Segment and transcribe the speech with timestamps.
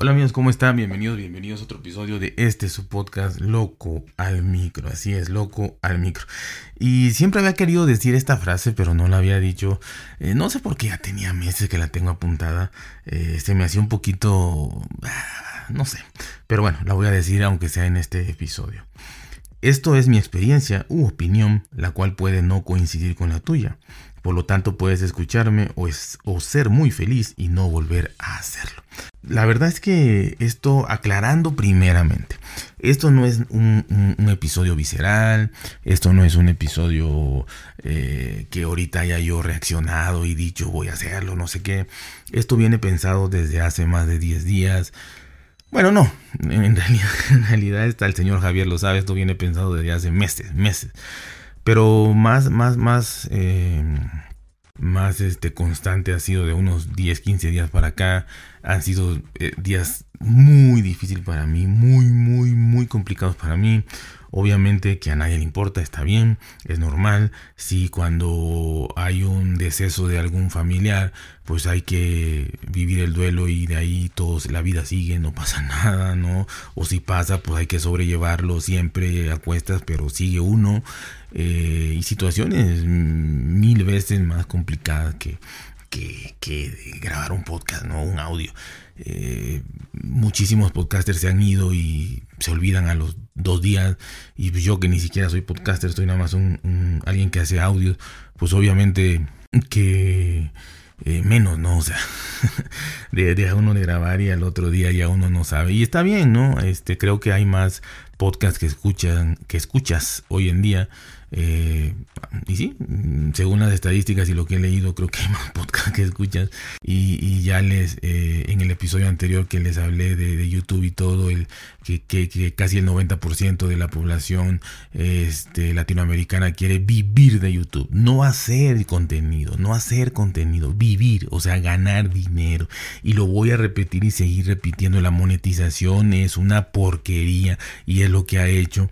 [0.00, 0.76] Hola amigos, ¿cómo están?
[0.76, 4.88] Bienvenidos, bienvenidos a otro episodio de este su podcast Loco al Micro.
[4.88, 6.24] Así es, Loco al Micro.
[6.78, 9.80] Y siempre había querido decir esta frase, pero no la había dicho.
[10.20, 12.70] Eh, no sé por qué ya tenía meses que la tengo apuntada.
[13.06, 14.70] Eh, se me hacía un poquito...
[15.02, 15.98] Ah, no sé.
[16.46, 18.86] Pero bueno, la voy a decir aunque sea en este episodio.
[19.62, 23.78] Esto es mi experiencia u opinión, la cual puede no coincidir con la tuya.
[24.28, 28.82] Por lo tanto, puedes escucharme o, ser muy feliz y no volver a hacerlo.
[29.22, 32.36] La verdad es que esto aclarando primeramente,
[32.78, 33.86] esto no es un,
[34.28, 35.50] episodio visceral,
[35.82, 37.46] esto no es un episodio
[37.82, 41.86] eh, que ahorita haya yo reaccionado y dicho voy a hacerlo, no sé qué.
[42.30, 44.92] Esto viene pensado desde hace más de 10 días.
[45.70, 49.74] Bueno, no, en realidad, en realidad está el señor Javier lo sabe, esto viene pensado
[49.74, 50.90] desde hace meses, meses.
[51.64, 53.26] Pero más, más, más...
[53.30, 53.82] Eh,
[54.78, 58.26] más este, constante ha sido de unos 10, 15 días para acá.
[58.62, 63.84] Han sido eh, días muy difíciles para mí, muy, muy, muy complicados para mí.
[64.30, 67.32] Obviamente que a nadie le importa, está bien, es normal.
[67.56, 71.12] Si cuando hay un deceso de algún familiar,
[71.44, 75.62] pues hay que vivir el duelo y de ahí todos la vida sigue, no pasa
[75.84, 76.46] nada, ¿no?
[76.74, 80.82] O si pasa, pues hay que sobrellevarlo siempre a cuestas, pero sigue uno.
[81.32, 85.38] Eh, y situaciones mil veces más complicadas que,
[85.90, 88.02] que, grabar un podcast, ¿no?
[88.02, 88.52] Un audio.
[88.96, 93.96] Eh, muchísimos podcasters se han ido y se olvidan a los dos días.
[94.36, 97.96] Y yo que ni siquiera soy podcaster, soy nada más un, alguien que hace audios,
[98.36, 99.26] pues obviamente
[99.70, 100.50] que
[101.04, 101.78] eh, menos, ¿no?
[101.78, 101.98] O sea,
[103.12, 105.72] de, a uno de grabar y al otro día ya uno no sabe.
[105.72, 106.60] Y está bien, ¿no?
[106.60, 107.82] Este, creo que hay más
[108.16, 110.88] podcasts que escuchan, que escuchas hoy en día
[111.30, 111.94] eh,
[112.46, 112.74] y sí,
[113.34, 116.50] según las estadísticas y lo que he leído, creo que hay más podcast que escuchas.
[116.82, 121.30] Y, ya les, eh, en el episodio anterior que les hablé de, YouTube y todo,
[121.30, 121.46] el,
[121.84, 124.60] que, que, casi el 90% de la población
[124.92, 131.58] este, latinoamericana quiere vivir de YouTube, no hacer contenido, no hacer contenido, vivir, o sea,
[131.58, 132.68] ganar dinero.
[133.02, 138.10] Y lo voy a repetir y seguir repitiendo, la monetización es una porquería y es
[138.10, 138.90] lo que ha hecho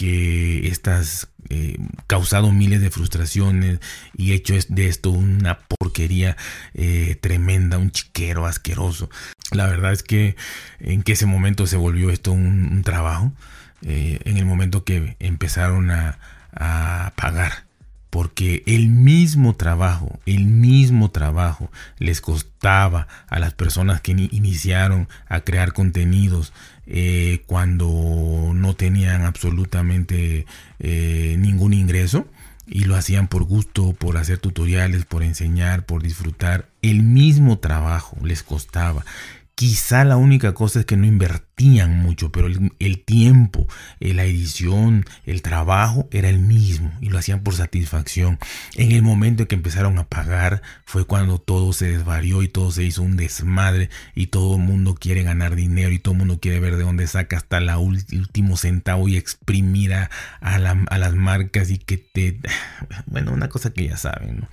[0.00, 3.80] que estás eh, causado miles de frustraciones
[4.16, 6.38] y hecho de esto una porquería
[6.72, 9.10] eh, tremenda, un chiquero asqueroso.
[9.52, 10.36] La verdad es que
[10.78, 13.34] en que ese momento se volvió esto un, trabajo,
[13.82, 16.18] eh, en el momento que empezaron a,
[16.54, 17.69] a pagar
[18.10, 25.40] porque el mismo trabajo, el mismo trabajo les costaba a las personas que iniciaron a
[25.40, 26.52] crear contenidos
[26.86, 30.44] eh, cuando no tenían absolutamente
[30.80, 32.26] eh, ningún ingreso
[32.66, 36.68] y lo hacían por gusto, por hacer tutoriales, por enseñar, por disfrutar.
[36.82, 39.04] El mismo trabajo les costaba.
[39.60, 43.68] Quizá la única cosa es que no invertían mucho, pero el, tiempo,
[44.00, 48.38] eh, la edición, el trabajo era el mismo y lo hacían por satisfacción.
[48.76, 52.70] En el momento en que empezaron a pagar fue cuando todo se desvarió y todo
[52.70, 56.40] se hizo un desmadre y todo el mundo quiere ganar dinero y todo el mundo
[56.40, 60.08] quiere ver de dónde saca hasta el último centavo y exprimir a,
[60.40, 62.40] las marcas y que te...
[63.04, 64.48] Bueno, una cosa que ya saben, ¿no?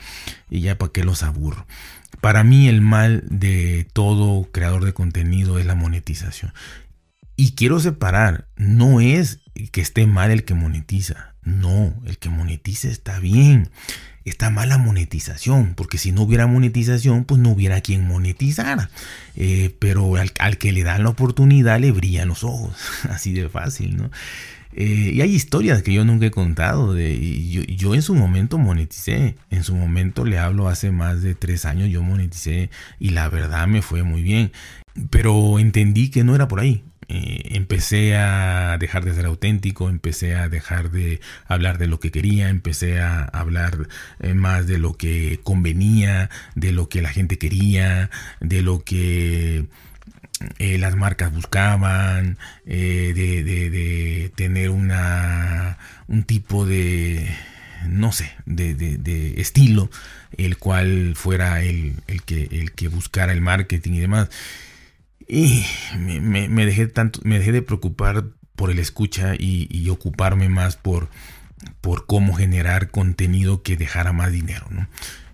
[0.49, 1.65] Y ya para qué los aburro.
[2.21, 6.53] Para mí el mal de todo creador de contenido es la monetización.
[7.35, 9.39] Y quiero separar, no es
[9.71, 13.69] que esté mal el que monetiza, no, el que monetiza está bien.
[14.25, 18.89] Está mal la monetización, porque si no hubiera monetización, pues no hubiera quien monetizara.
[19.37, 22.75] Eh, pero al, al, que le dan la oportunidad le brillan los ojos,
[23.09, 24.11] así de fácil, ¿no?
[24.79, 26.93] Eh, y hay historias que yo nunca he contado.
[26.93, 29.35] De, yo, yo, en su momento moneticé.
[29.49, 31.89] En su momento le hablo hace más de tres años.
[31.89, 34.51] Yo moneticé y la verdad me fue muy bien.
[35.09, 36.83] Pero entendí que no era por ahí.
[37.09, 42.11] Eh, empecé a dejar de ser auténtico, empecé a dejar de hablar de lo que
[42.11, 43.87] quería, empecé a hablar
[44.19, 48.11] eh, más de lo que convenía, de lo que la gente quería,
[48.41, 49.67] de lo que
[50.59, 55.77] eh, las marcas buscaban, eh, de, tener una,
[56.07, 57.27] un tipo de,
[57.87, 59.89] no sé, de, estilo,
[60.37, 61.95] el cual fuera el,
[62.25, 64.29] que, el que buscara el marketing y demás.
[65.27, 65.65] Y
[65.97, 68.25] me, dejé tanto, me dejé de preocupar
[68.55, 71.09] por el escucha y, ocuparme más por,
[71.81, 74.67] por cómo generar contenido que dejara más dinero.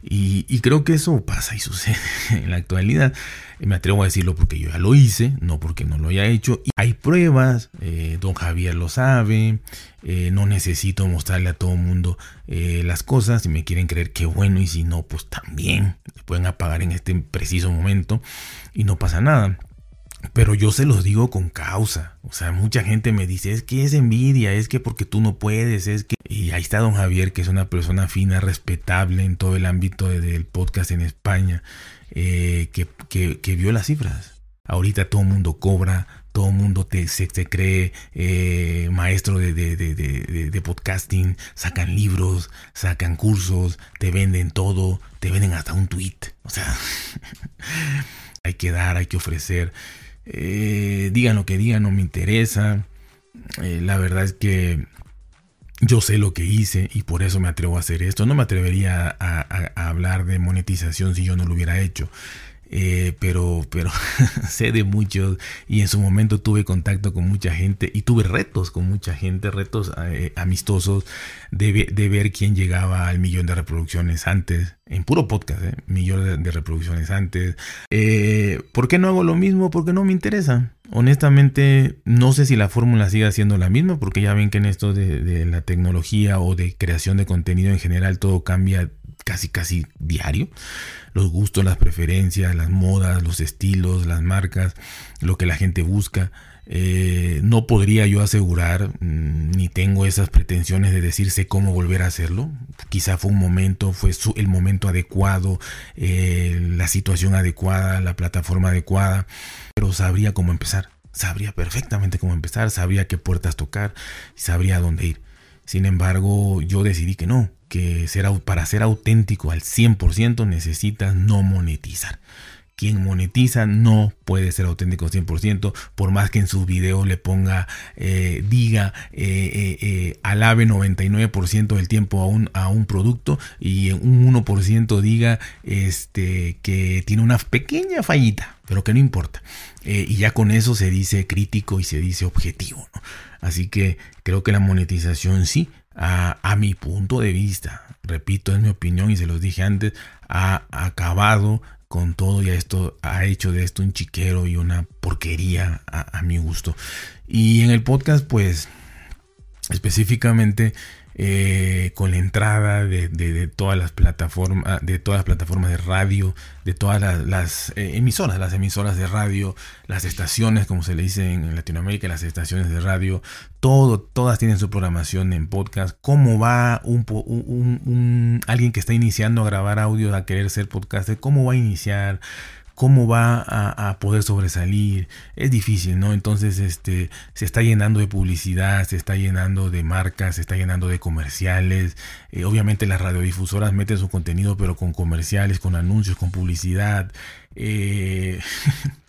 [0.06, 1.96] Y, creo que eso pasa y sucede
[2.32, 3.14] en la actualidad.
[3.60, 6.62] Me atrevo a decirlo porque yo ya lo hice, no porque no lo haya hecho.
[6.66, 9.60] Y hay pruebas, eh, don Javier lo sabe,
[10.04, 12.18] eh, no necesito mostrarle a todo el mundo
[12.48, 13.44] eh, las cosas.
[13.44, 15.96] Si me quieren creer, qué bueno, y si no, pues también
[16.26, 18.22] pueden apagar en este preciso momento
[18.74, 19.58] y no pasa nada.
[20.32, 22.18] Pero yo se los digo con causa.
[22.22, 25.38] O sea, mucha gente me dice, es que es envidia, es que porque tú no
[25.38, 26.16] puedes, es que...
[26.28, 30.08] Y ahí está don Javier, que es una persona fina, respetable en todo el ámbito
[30.08, 31.62] del podcast en España,
[32.12, 34.42] eh, que, que, vio las cifras.
[34.66, 39.76] Ahorita todo el mundo cobra, todo el mundo te, se, cree eh, maestro de, de,
[39.76, 46.18] de, podcasting, sacan libros, sacan cursos, te venden todo, te venden hasta un tweet.
[46.44, 46.76] O sea,
[48.44, 49.74] hay que dar, hay que ofrecer.
[50.26, 52.86] Eh, digan lo que digan, no me interesa.
[53.62, 54.86] Eh, la verdad es que
[55.82, 58.26] yo sé lo que hice y por eso me atrevo a hacer esto.
[58.26, 62.10] No me atrevería a hablar de monetización si yo no lo hubiera hecho.
[62.76, 63.92] Eh, pero, pero
[64.50, 65.38] sé de muchos
[65.68, 69.52] y en su momento tuve contacto con mucha gente y tuve retos con mucha gente,
[69.52, 71.06] retos eh, amistosos
[71.52, 76.42] de, de, ver quién llegaba al millón de reproducciones antes, en puro podcast, eh, millón
[76.42, 77.58] de, reproducciones antes.
[78.72, 79.70] ¿Por qué no hago lo mismo?
[79.70, 80.72] Porque no me interesa.
[80.90, 84.66] Honestamente, no sé si la fórmula sigue siendo la misma, porque ya ven que en
[84.66, 88.90] esto de la tecnología o de creación de contenido en general todo cambia
[89.24, 90.50] casi casi diario.
[91.14, 94.74] Los gustos, las preferencias, las modas, los estilos, las marcas,
[95.22, 96.32] lo que la gente busca.
[96.66, 102.08] Eh, no podría yo asegurar, mm, ni tengo esas pretensiones de decirse cómo volver a
[102.08, 102.52] hacerlo.
[102.90, 105.60] Quizá fue un momento, fue el momento adecuado,
[105.96, 109.28] eh, la situación adecuada, la plataforma adecuada,
[109.76, 110.90] pero sabría cómo empezar.
[111.12, 113.94] Sabría perfectamente cómo empezar, sabría qué puertas tocar,
[114.36, 115.22] sabría dónde ir.
[115.66, 118.08] Sin embargo, yo decidí que no, que
[118.46, 122.20] para ser auténtico al 100% necesitas no monetizar.
[122.76, 127.18] Quien monetiza no puede ser auténtico al 100%, por más que en su video le
[127.18, 133.90] ponga, eh, diga, eh, eh, alabe 99% del tiempo a un, a un producto y
[133.92, 139.42] un 1% diga este, que tiene una pequeña fallita, pero que no importa.
[139.84, 142.88] y ya con eso se dice crítico y se dice objetivo.
[143.42, 148.70] Así que creo que la monetización sí, a, mi punto de vista, repito, es mi
[148.70, 149.94] opinión y se los dije antes,
[150.28, 155.82] ha acabado con todo y esto ha hecho de esto un chiquero y una porquería
[155.86, 156.76] a, a mi gusto.
[157.28, 158.68] Y en el podcast, pues
[159.70, 160.74] específicamente
[161.16, 166.34] eh, con la entrada de, todas las plataformas de todas las plataformas de radio
[166.66, 169.56] de todas las, eh, emisoras las emisoras de radio
[169.88, 173.22] las estaciones como se le dice en Latinoamérica las estaciones de radio.
[173.60, 175.98] Todo todas tienen su programación en podcast.
[176.02, 181.20] Cómo va un, un alguien que está iniciando a grabar audio a querer ser podcaster
[181.20, 182.20] cómo va a iniciar
[182.76, 185.08] cómo va a, poder sobresalir.
[185.36, 186.14] Es difícil, ¿no?
[186.14, 190.88] Entonces, este, se está llenando de publicidad, se está llenando de marcas, se está llenando
[190.88, 191.98] de comerciales.
[192.32, 197.12] Eh, obviamente las radiodifusoras meten su contenido, pero con comerciales, con anuncios, con publicidad.
[197.56, 198.40] Eh,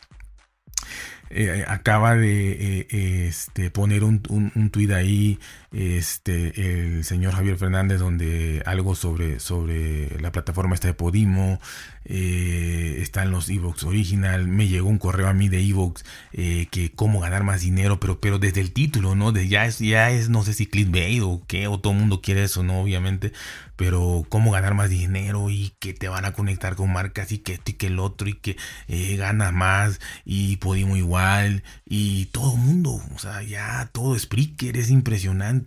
[1.36, 2.86] Eh, acaba de
[3.28, 4.22] este, poner un,
[4.54, 5.40] un, tuit ahí
[5.74, 11.60] este, el señor Javier Fernández donde algo sobre, sobre la plataforma esta de Podimo,
[12.04, 17.20] eh, están los Evox Original, me llegó un correo a mí de Evox que cómo
[17.20, 19.32] ganar más dinero, pero, pero desde el título, ¿no?
[19.32, 22.20] De, ya, es, ya es, no sé si clickbait o qué, o todo el mundo
[22.22, 22.80] quiere eso, ¿no?
[22.80, 23.32] Obviamente,
[23.76, 27.54] pero cómo ganar más dinero y que te van a conectar con marcas y que
[27.54, 28.56] esto y que el otro y que
[28.88, 34.76] eh, gana más y Podimo igual y todo el mundo, o sea, ya todo Spreaker
[34.76, 35.63] es impresionante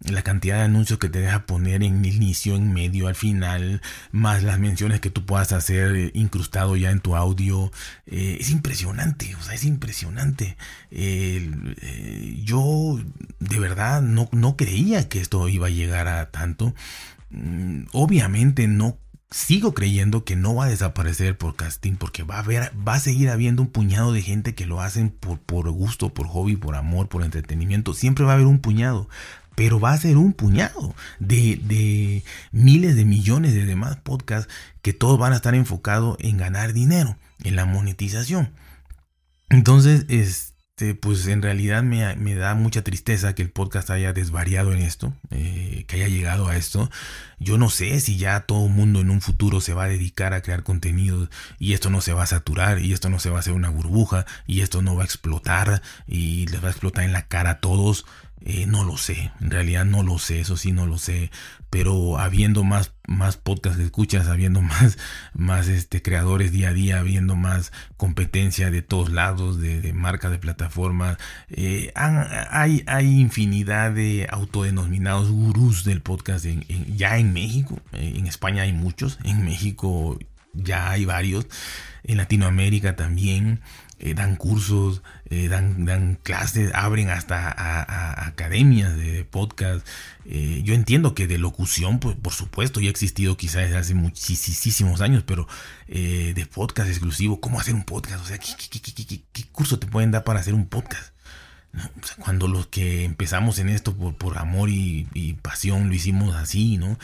[0.00, 3.82] la cantidad de anuncios que te deja poner en el inicio, en medio, al final,
[4.12, 7.70] más las menciones que tú puedas hacer eh, incrustado ya en tu audio,
[8.06, 10.56] eh, es impresionante, o sea, es impresionante.
[12.44, 13.00] yo
[13.40, 16.74] de verdad no, no creía que esto iba a llegar a tanto.
[17.30, 18.98] Mm, obviamente no
[19.34, 23.00] sigo creyendo que no va a desaparecer el podcasting porque va a haber, va a
[23.00, 26.76] seguir habiendo un puñado de gente que lo hacen por, por gusto, por hobby, por
[26.76, 27.94] amor, por entretenimiento.
[27.94, 29.08] Siempre va a haber un puñado.
[29.56, 32.22] Pero va a ser un puñado de, de
[32.52, 37.16] miles de millones de demás podcasts que todos van a estar enfocados en ganar dinero,
[37.42, 38.52] en la monetización.
[39.48, 44.72] Entonces, es, este, pues en realidad me, da mucha tristeza que el podcast haya desvariado
[44.72, 46.90] en esto, eh, que haya llegado a esto.
[47.38, 50.34] Yo no sé si ya todo el mundo en un futuro se va a dedicar
[50.34, 51.28] a crear contenido
[51.60, 53.68] y esto no se va a saturar y esto no se va a hacer una
[53.68, 57.50] burbuja y esto no va a explotar y les va a explotar en la cara
[57.50, 58.04] a todos.
[58.46, 61.30] Eh, no lo sé, en realidad no lo sé, eso sí no lo sé,
[61.70, 64.98] pero habiendo más, más podcasts de escuchas, habiendo más,
[65.32, 70.38] más este, creadores día a día, habiendo más competencia de todos lados, de, marcas, de
[70.38, 71.16] plataformas,
[71.48, 78.64] eh, hay, hay infinidad de autodenominados gurús del podcast ya en México, eh, en España
[78.64, 80.18] hay muchos, en México
[80.52, 81.46] ya hay varios.
[82.02, 83.60] En Latinoamérica también
[84.04, 89.86] eh, dan cursos, eh, dan, clases, abren hasta a, academias de, podcast.
[90.26, 93.94] Eh, yo entiendo que de locución, pues por supuesto, ya ha existido quizás desde hace
[93.94, 95.48] muchísimos años, pero
[95.86, 98.22] de podcast exclusivo, ¿cómo hacer un podcast?
[98.22, 101.14] O sea, ¿qué, qué, curso te pueden dar para hacer un podcast?
[102.20, 106.98] cuando los que empezamos en esto por, amor y pasión lo hicimos así, ¿no?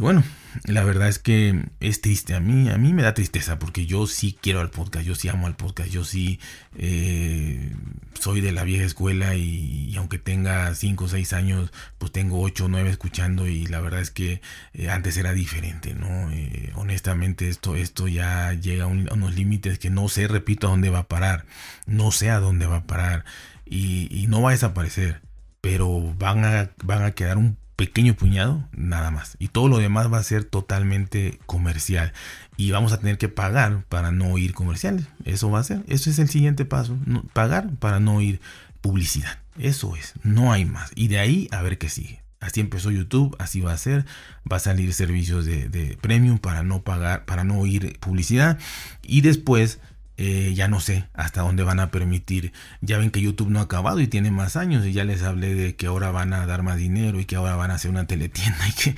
[0.00, 0.24] Bueno,
[0.64, 2.34] la verdad es que es triste.
[2.34, 5.28] A mí, a mí me da tristeza porque yo sí quiero al podcast, yo sí
[5.28, 6.40] amo al podcast, yo sí
[6.78, 7.70] eh,
[8.18, 12.64] soy de la vieja escuela y, aunque tenga 5 o 6 años, pues tengo 8
[12.64, 14.40] o 9 escuchando y la verdad es que
[14.72, 16.30] eh, antes era diferente, ¿no?
[16.30, 20.88] Eh, honestamente esto, esto ya llega a, unos límites que no sé, repito, a dónde
[20.88, 21.44] va a parar,
[21.84, 23.26] no sé a dónde va a parar
[23.66, 25.20] y, y no va a desaparecer,
[25.60, 29.38] pero van a, van a quedar un pequeño puñado, nada más.
[29.38, 32.12] Y todo lo demás va a ser totalmente comercial.
[32.58, 35.06] Y vamos a tener que pagar para no oír comerciales.
[35.24, 35.82] Eso va a ser.
[35.88, 36.98] Eso es el siguiente paso.
[37.32, 38.38] pagar para no oír
[38.82, 39.38] publicidad.
[39.58, 40.12] Eso es.
[40.22, 40.90] No hay más.
[40.94, 42.20] Y de ahí a ver qué sigue.
[42.38, 44.04] Así empezó YouTube, así va a ser.
[44.50, 48.58] Va a salir servicios de, de premium para no pagar, para no oír publicidad.
[49.00, 49.80] Y después
[50.22, 52.52] eh, ya no sé hasta dónde van a permitir.
[52.82, 55.54] Ya ven que YouTube no ha acabado y tiene más años y ya les hablé
[55.54, 58.06] de que ahora van a dar más dinero y que ahora van a hacer una
[58.06, 58.96] teletienda y que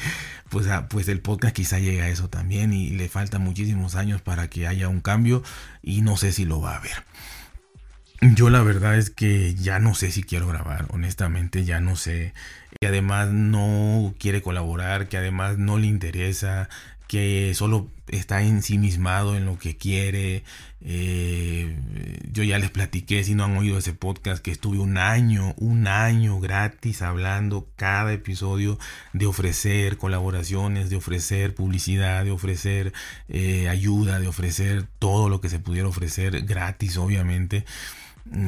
[0.48, 4.20] pues, ah, pues el podcast quizá llegue a eso también y le faltan muchísimos años
[4.20, 5.44] para que haya un cambio
[5.80, 7.04] y no sé si lo va a haber.
[8.20, 12.34] Yo la verdad es que ya no sé si quiero grabar, honestamente ya no sé.
[12.80, 16.68] Que además no quiere colaborar, que además no le interesa,
[17.12, 20.44] que solo está ensimismado en lo que quiere.
[20.80, 21.76] Eh,
[22.32, 25.88] yo ya les platiqué, si no han oído ese podcast, que estuve un año, un
[25.88, 28.78] año gratis hablando cada episodio
[29.12, 32.94] de ofrecer colaboraciones, de ofrecer publicidad, de ofrecer
[33.28, 37.66] eh, ayuda, de ofrecer todo lo que se pudiera ofrecer gratis, obviamente.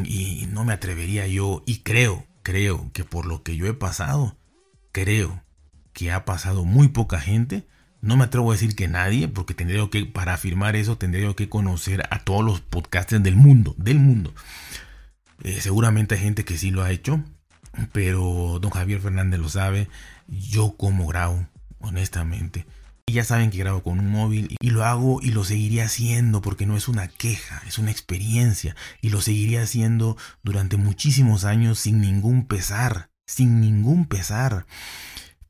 [0.07, 4.39] Y no me atrevería yo, y creo, creo que por lo que yo he pasado,
[4.91, 5.43] creo
[5.93, 7.67] que ha pasado muy poca gente
[8.05, 11.49] no me atrevo a decir que nadie, porque tendría que, para afirmar eso, tendría que
[11.49, 14.35] conocer a todos los podcasters del mundo, del mundo.
[15.43, 17.25] Eh, seguramente hay gente que sí lo ha hecho,
[17.93, 19.89] pero don Javier Fernández lo sabe.
[20.29, 21.47] Yo como grabo,
[21.81, 22.67] honestamente.
[23.07, 26.43] Y ya saben que grabo con un móvil y lo hago y lo seguiré haciendo
[26.43, 28.77] porque no es una queja, es una experiencia.
[29.01, 34.67] Y lo seguiré haciendo durante muchísimos años sin ningún pesar, sin ningún pesar.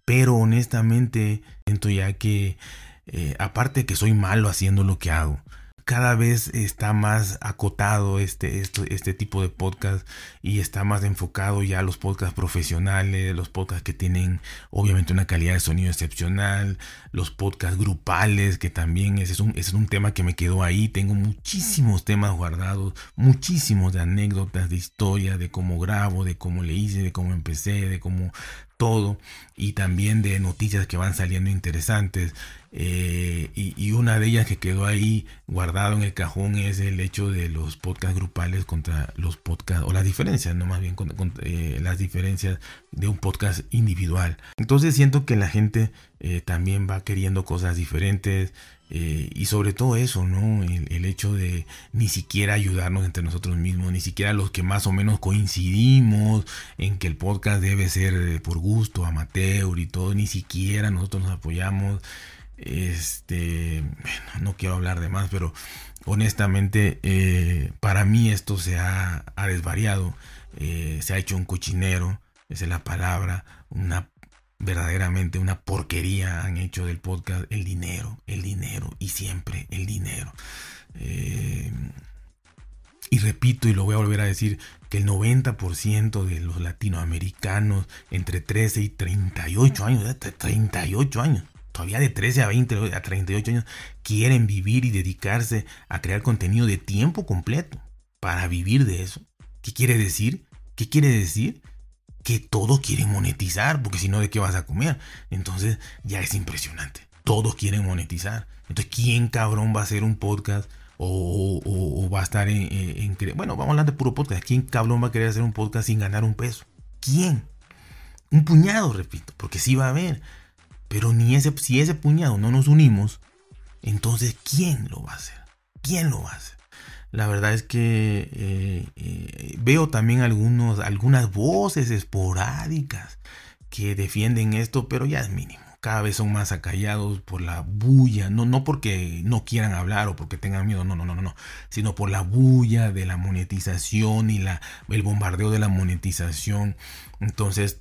[0.05, 2.59] Pero honestamente siento ya que,
[3.07, 5.41] eh, aparte que soy malo haciendo lo que hago,
[5.85, 10.07] cada vez está más acotado este, este, este tipo de podcast
[10.41, 15.27] y está más enfocado ya a los podcasts profesionales, los podcasts que tienen obviamente una
[15.27, 16.79] calidad de sonido excepcional,
[17.13, 20.63] los podcasts grupales, que también ese es un, ese es un tema que me quedó
[20.63, 20.89] ahí.
[20.89, 26.73] Tengo muchísimos temas guardados, muchísimos de anécdotas, de historia, de cómo grabo, de cómo le
[26.73, 28.33] hice, de cómo empecé, de cómo
[28.77, 29.19] todo
[29.57, 32.35] y también de noticias que van saliendo interesantes
[32.77, 37.31] eh, y, una de ellas que quedó ahí guardado en el cajón es el hecho
[37.31, 41.79] de los podcasts grupales contra los podcasts o las diferencias no más bien con, eh,
[41.81, 42.59] las diferencias
[42.91, 44.39] de un podcast individual.
[44.57, 48.53] Entonces siento que la gente eh, también va queriendo cosas diferentes
[48.91, 50.63] eh, y sobre todo eso, ¿no?
[50.63, 54.93] El, hecho de ni siquiera ayudarnos entre nosotros mismos, ni siquiera los que más o
[54.93, 56.45] menos coincidimos
[56.79, 61.23] en que el podcast debe ser eh, por gusto, amateur y todo, ni siquiera nosotros
[61.23, 62.03] nos apoyamos.
[62.57, 63.83] Este,
[64.41, 65.53] no quiero hablar de más, pero
[66.05, 70.15] honestamente eh, para mí esto se ha, desvariado,
[70.57, 74.09] se ha hecho un cochinero, esa es la palabra, una
[74.59, 80.33] verdaderamente una porquería han hecho del podcast el dinero, el dinero y siempre el dinero.
[80.95, 81.73] Eh,
[83.11, 84.59] y repito y lo voy a volver a decir
[84.89, 92.09] que el 90% de los latinoamericanos entre 13 y 38 años, 38 años, todavía de
[92.09, 93.65] 13 a 20 a 38 años,
[94.03, 97.81] quieren vivir y dedicarse a crear contenido de tiempo completo
[98.21, 99.21] para vivir de eso.
[99.61, 100.47] ¿Qué quiere decir?
[100.75, 101.63] ¿Qué quiere decir?
[102.25, 104.99] Que todos quieren monetizar, porque si no, ¿de qué vas a comer?
[105.31, 107.07] Entonces ya es impresionante.
[107.23, 108.49] Todos quieren monetizar.
[108.69, 110.69] Entonces, ¿quién cabrón va a hacer un podcast?
[110.97, 114.43] O, va a estar en, Bueno, vamos a hablar de puro podcast.
[114.43, 116.65] ¿Quién cabrón va a querer hacer un podcast sin ganar un peso?
[117.01, 117.45] ¿Quién?
[118.31, 120.23] Un puñado, repito, porque sí va a haber.
[120.89, 123.21] Pero ni ese, si ese puñado no nos unimos,
[123.83, 125.39] entonces ¿quién lo va a hacer?
[125.83, 126.57] ¿Quién lo va a hacer?
[127.15, 133.21] La verdad es que eh, eh, veo también algunos, algunas voces esporádicas
[133.71, 135.63] que defienden esto, pero ya es mínimo.
[135.79, 140.17] cada vez son más acallados por la bulla, no, no porque no quieran hablar o
[140.17, 141.37] porque tengan miedo, no, no, no, no,
[141.69, 146.77] sino por la bulla de la monetización y la, el bombardeo de la monetización.
[147.21, 147.81] Entonces,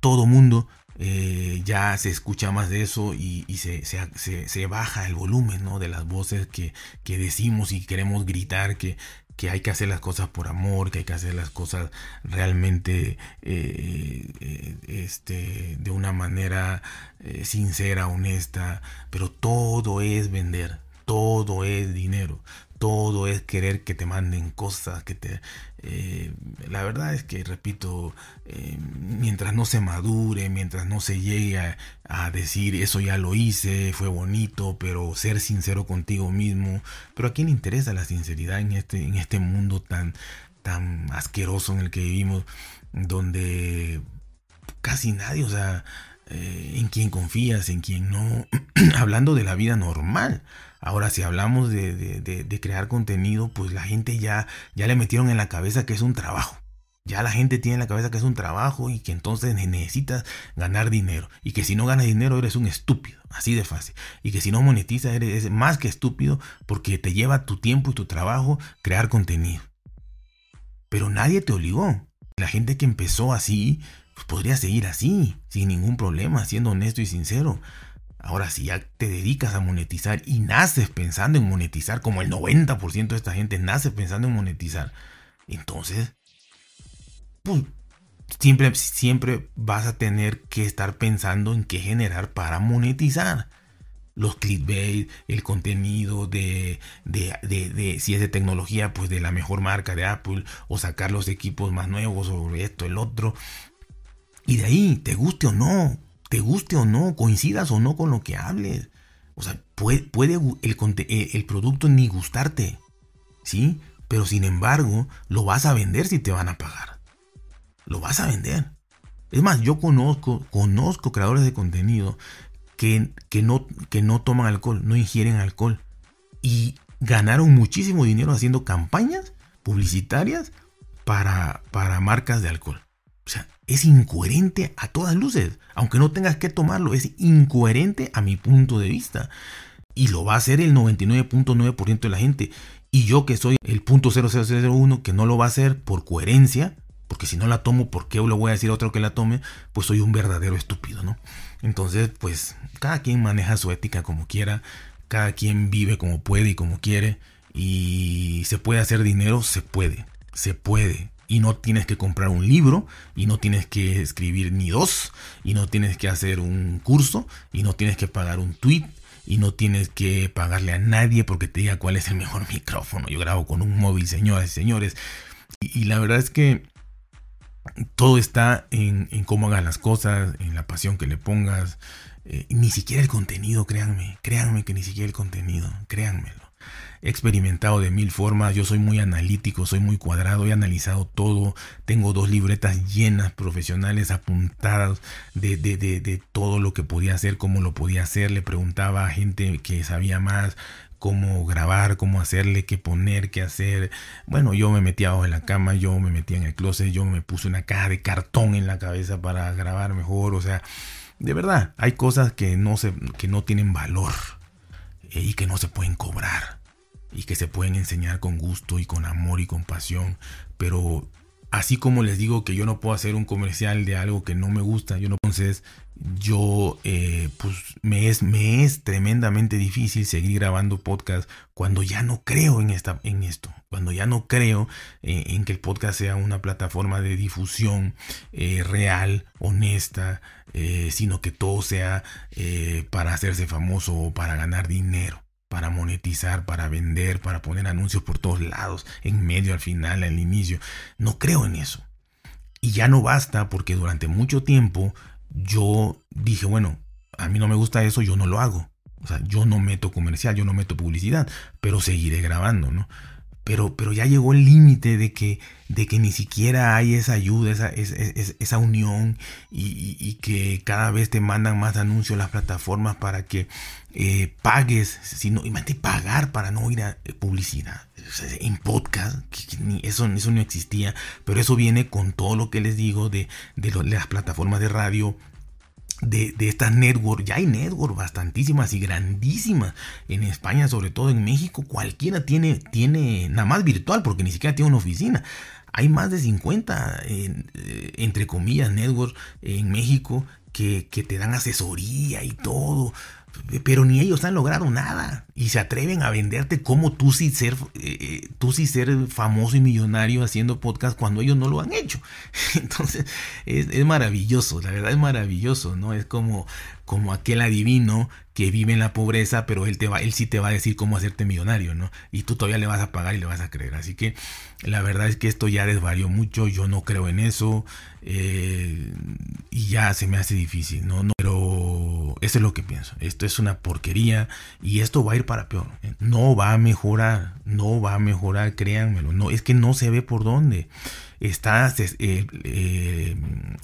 [0.00, 0.66] todo mundo
[0.98, 5.78] eh, ya se escucha más de eso y, se, baja el volumen ¿no?
[5.78, 6.72] de las voces que,
[7.04, 8.96] que decimos y queremos gritar que,
[9.36, 11.90] que hay que hacer las cosas por amor, que hay que hacer las cosas
[12.24, 16.82] realmente eh, eh, este, de una manera
[17.44, 22.40] sincera, honesta, pero todo es vender, todo es dinero,
[22.82, 25.40] todo es querer que te manden cosas, que te...
[25.84, 26.34] Eh,
[26.68, 28.12] la verdad es que, repito,
[28.44, 33.92] eh, mientras no se madure, mientras no se llegue a, decir eso ya lo hice,
[33.92, 36.82] fue bonito, pero ser sincero contigo mismo,
[37.14, 40.14] pero a quién le interesa la sinceridad en este, en este mundo tan,
[40.62, 42.44] tan asqueroso en el que vivimos,
[42.92, 44.00] donde
[44.80, 45.84] casi nadie, o sea,
[46.26, 48.48] eh, en quién confías, en quién no,
[48.96, 50.42] hablando de la vida normal.
[50.82, 55.48] Ahora, si hablamos de, crear contenido, pues la gente ya, ya le metieron en la
[55.48, 56.58] cabeza que es un trabajo.
[57.04, 60.24] Ya la gente tiene en la cabeza que es un trabajo y que entonces necesitas
[60.56, 61.28] ganar dinero.
[61.42, 63.22] Y que si no ganas dinero eres un estúpido.
[63.30, 63.94] Así de fácil.
[64.24, 67.94] Y que si no monetizas eres más que estúpido porque te lleva tu tiempo y
[67.94, 69.62] tu trabajo crear contenido.
[70.88, 72.08] Pero nadie te obligó.
[72.36, 73.80] La gente que empezó así,
[74.14, 77.60] pues podría seguir así, sin ningún problema, siendo honesto y sincero.
[78.22, 83.08] Ahora, si ya te dedicas a monetizar y naces pensando en monetizar, como el 90%
[83.08, 84.92] de esta gente nace pensando en monetizar,
[85.48, 86.14] entonces,
[87.42, 87.64] pues,
[88.38, 93.48] siempre, siempre vas a tener que estar pensando en qué generar para monetizar.
[94.14, 99.96] Los clickbait, el contenido de, de, si es de tecnología, pues de la mejor marca
[99.96, 103.34] de Apple, o sacar los equipos más nuevos, o esto, el otro.
[104.46, 105.98] Y de ahí, te guste o no,
[106.32, 108.88] te guste o no, coincidas o no con lo que hables.
[109.34, 110.08] O sea, puede,
[110.62, 112.78] el producto ni gustarte,
[113.44, 113.82] ¿sí?
[114.08, 117.00] Pero sin embargo, lo vas a vender si te van a pagar.
[117.84, 118.70] Lo vas a vender.
[119.30, 122.16] Es más, yo conozco, conozco creadores de contenido
[122.78, 125.82] que, que, no, que no toman alcohol, no ingieren alcohol.
[126.40, 130.50] Y ganaron muchísimo dinero haciendo campañas publicitarias
[131.04, 132.80] para, para marcas de alcohol.
[133.26, 135.58] O sea, es incoherente a todas luces.
[135.74, 139.30] Aunque no tengas que tomarlo, es incoherente a mi punto de vista.
[139.94, 142.50] Y lo va a hacer el 99.9% de la gente.
[142.90, 146.76] Y yo que soy el punto .0001 que no lo va a hacer por coherencia,
[147.08, 149.10] porque si no la tomo, ¿por qué le voy a decir a otro que la
[149.14, 149.40] tome?
[149.72, 151.16] Pues soy un verdadero estúpido, ¿no?
[151.62, 154.62] Entonces, pues cada quien maneja su ética como quiera,
[155.08, 157.18] cada quien vive como puede y como quiere.
[157.54, 162.46] Y se puede hacer dinero, se puede, se puede y no tienes que comprar un
[162.46, 167.26] libro y no tienes que escribir ni dos y no tienes que hacer un curso
[167.54, 168.84] y no tienes que pagar un tweet
[169.24, 173.08] y no tienes que pagarle a nadie porque te diga cuál es el mejor micrófono.
[173.08, 174.94] Yo grabo con un móvil, señoras y señores.
[175.58, 176.64] Y, la verdad es que
[177.94, 181.78] todo está en, cómo hagas las cosas, en la pasión que le pongas.
[182.26, 186.51] Eh, ni siquiera el contenido, créanme, créanme que ni siquiera el contenido, créanmelo
[187.02, 191.54] he experimentado de mil formas, yo soy muy analítico, soy muy cuadrado, he analizado todo,
[191.84, 195.02] tengo dos libretas llenas profesionales apuntadas
[195.34, 199.58] de, de, todo lo que podía hacer, cómo lo podía hacer, le preguntaba a gente
[199.58, 200.56] que sabía más,
[201.00, 203.90] cómo grabar, cómo hacerle, qué poner, qué hacer.
[204.26, 207.04] Bueno, yo me metí abajo en la cama, yo me metí en el closet, yo
[207.04, 210.36] me puse una caja de cartón en la cabeza para grabar mejor.
[210.36, 210.62] O sea,
[211.18, 214.12] de verdad, hay cosas que no, se, que no tienen valor
[215.14, 216.60] y que no se pueden cobrar
[217.12, 220.18] y que se pueden enseñar con gusto y con amor y con pasión,
[220.56, 221.06] pero
[221.52, 224.48] así como les digo que yo no puedo hacer un comercial de algo que no
[224.48, 225.62] me gusta, yo no, entonces
[226.18, 232.22] yo eh, pues me es, me es tremendamente difícil seguir grabando podcast cuando ya no
[232.24, 234.66] creo en, esta, en esto, cuando ya no creo
[235.02, 237.94] eh, en que el podcast sea una plataforma de difusión
[238.32, 240.20] eh, real, honesta,
[240.90, 242.04] sino que todo sea
[242.90, 245.21] para hacerse famoso o para ganar dinero
[245.52, 250.18] para monetizar, para vender, para poner anuncios por todos lados, en medio, al final, al
[250.18, 250.58] inicio.
[250.96, 251.84] No creo en eso.
[252.62, 254.94] Y ya no basta porque durante mucho tiempo
[255.28, 256.78] yo dije, bueno,
[257.18, 258.70] a mí no me gusta eso, yo no lo hago.
[259.02, 261.28] O sea, yo no meto comercial, yo no meto publicidad,
[261.60, 262.88] pero seguiré grabando, ¿no?
[263.44, 267.50] Pero, pero ya llegó el límite de que, de que ni siquiera hay esa ayuda,
[267.50, 269.18] esa, esa, unión
[269.50, 273.48] y, que cada vez te mandan más anuncios las plataformas para que
[273.94, 277.88] eh, pagues, sino, imagínate pagar para no ir a eh, publicidad.
[278.40, 279.18] en podcast,
[279.82, 283.72] eso, eso no existía, pero eso viene con todo lo que les digo de, de
[283.84, 285.16] las plataformas de radio
[286.02, 287.24] de, de estas network.
[287.24, 289.74] Ya hay network bastantísimas y grandísimas.
[290.08, 294.54] En España, sobre todo en México, cualquiera tiene, tiene nada más virtual porque ni siquiera
[294.54, 295.22] tiene una oficina.
[295.72, 297.44] Hay más de 50, eh,
[297.96, 302.92] entre comillas, networks en México que, que te dan asesoría y todo
[303.64, 307.56] pero ni ellos han logrado nada y se atreven a venderte como tú sí ser
[307.74, 312.00] eh, tú sí ser famoso y millonario haciendo podcast cuando ellos no lo han hecho.
[312.54, 313.06] Entonces
[313.46, 316.46] es, maravilloso la verdad es maravilloso no es como
[316.84, 320.38] como aquel adivino que vive en la pobreza pero él te va él sí te
[320.38, 323.18] va a decir cómo hacerte millonario no y tú todavía le vas a pagar y
[323.18, 323.74] le vas a creer.
[323.74, 324.14] Así que
[324.62, 327.64] la verdad es que esto ya desvarió mucho yo no creo en eso
[328.02, 328.92] eh,
[329.50, 332.94] y ya se me hace difícil no no pero eso es lo que pienso.
[333.00, 334.28] Esto es una porquería
[334.62, 335.66] y esto va a ir para peor.
[335.98, 339.12] No va a mejorar, no va a mejorar, créanmelo.
[339.12, 340.68] No, es que no se ve por dónde.
[341.20, 343.16] Está, se, eh, eh,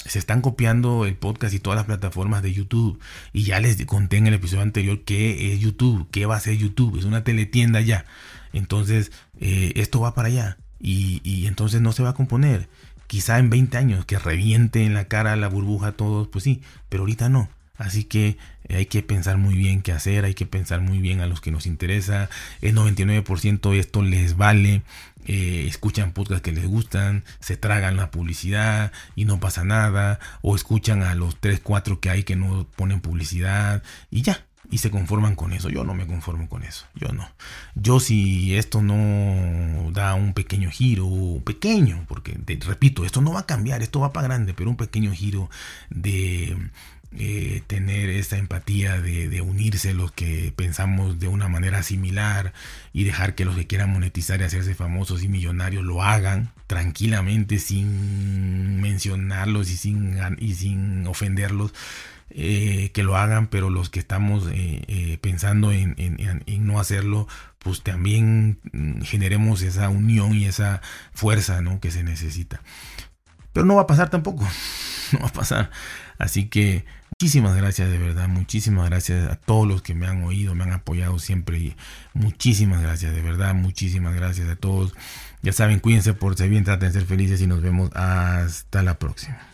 [0.06, 3.00] se están copiando el podcast y todas las plataformas de YouTube.
[3.32, 6.56] Y ya les conté en el episodio anterior qué es YouTube, qué va a ser
[6.56, 6.98] YouTube.
[6.98, 8.04] Es una teletienda ya.
[8.52, 10.58] Entonces, eh, esto va para allá.
[10.80, 12.68] Y, y entonces no se va a componer.
[13.08, 16.62] Quizá en 20 años que reviente en la cara la burbuja a todos, pues sí,
[16.88, 17.48] pero ahorita no.
[17.78, 21.20] Así que eh, hay que pensar muy bien qué hacer, hay que pensar muy bien
[21.20, 22.28] a los que nos interesa.
[22.60, 24.82] El 99% esto les vale.
[25.26, 30.18] Eh, escuchan podcasts que les gustan, se tragan la publicidad y no pasa nada.
[30.42, 34.44] O escuchan a los 3, 4 que hay que no ponen publicidad y ya.
[34.70, 35.70] Y se conforman con eso.
[35.70, 36.84] Yo no me conformo con eso.
[36.94, 37.30] Yo no.
[37.74, 41.08] Yo si esto no da un pequeño giro,
[41.44, 45.12] pequeño, porque repito, esto no va a cambiar, esto va para grande, pero un pequeño
[45.12, 45.48] giro
[45.88, 46.54] de
[47.16, 52.52] eh, tener esta empatía de, unirse los que pensamos de una manera similar
[52.92, 57.60] y dejar que los que quieran monetizar y hacerse famosos y millonarios lo hagan tranquilamente
[57.60, 61.72] sin mencionarlos y sin, y sin ofenderlos.
[62.30, 67.26] Eh, que lo hagan, pero los que estamos eh, pensando en, en, no hacerlo,
[67.58, 68.60] pues también
[69.02, 70.82] generemos esa unión y esa
[71.14, 71.80] fuerza ¿no?
[71.80, 72.60] que se necesita.
[73.54, 74.46] Pero no va a pasar tampoco,
[75.12, 75.70] no va a pasar.
[76.18, 76.84] Así que
[77.20, 80.72] Muchísimas gracias de verdad, muchísimas gracias a todos los que me han oído, me han
[80.72, 81.76] apoyado siempre y
[82.14, 84.94] muchísimas gracias de verdad, muchísimas gracias a todos.
[85.42, 89.00] Ya saben, cuídense por ser bien, traten de ser felices y nos vemos hasta la
[89.00, 89.47] próxima.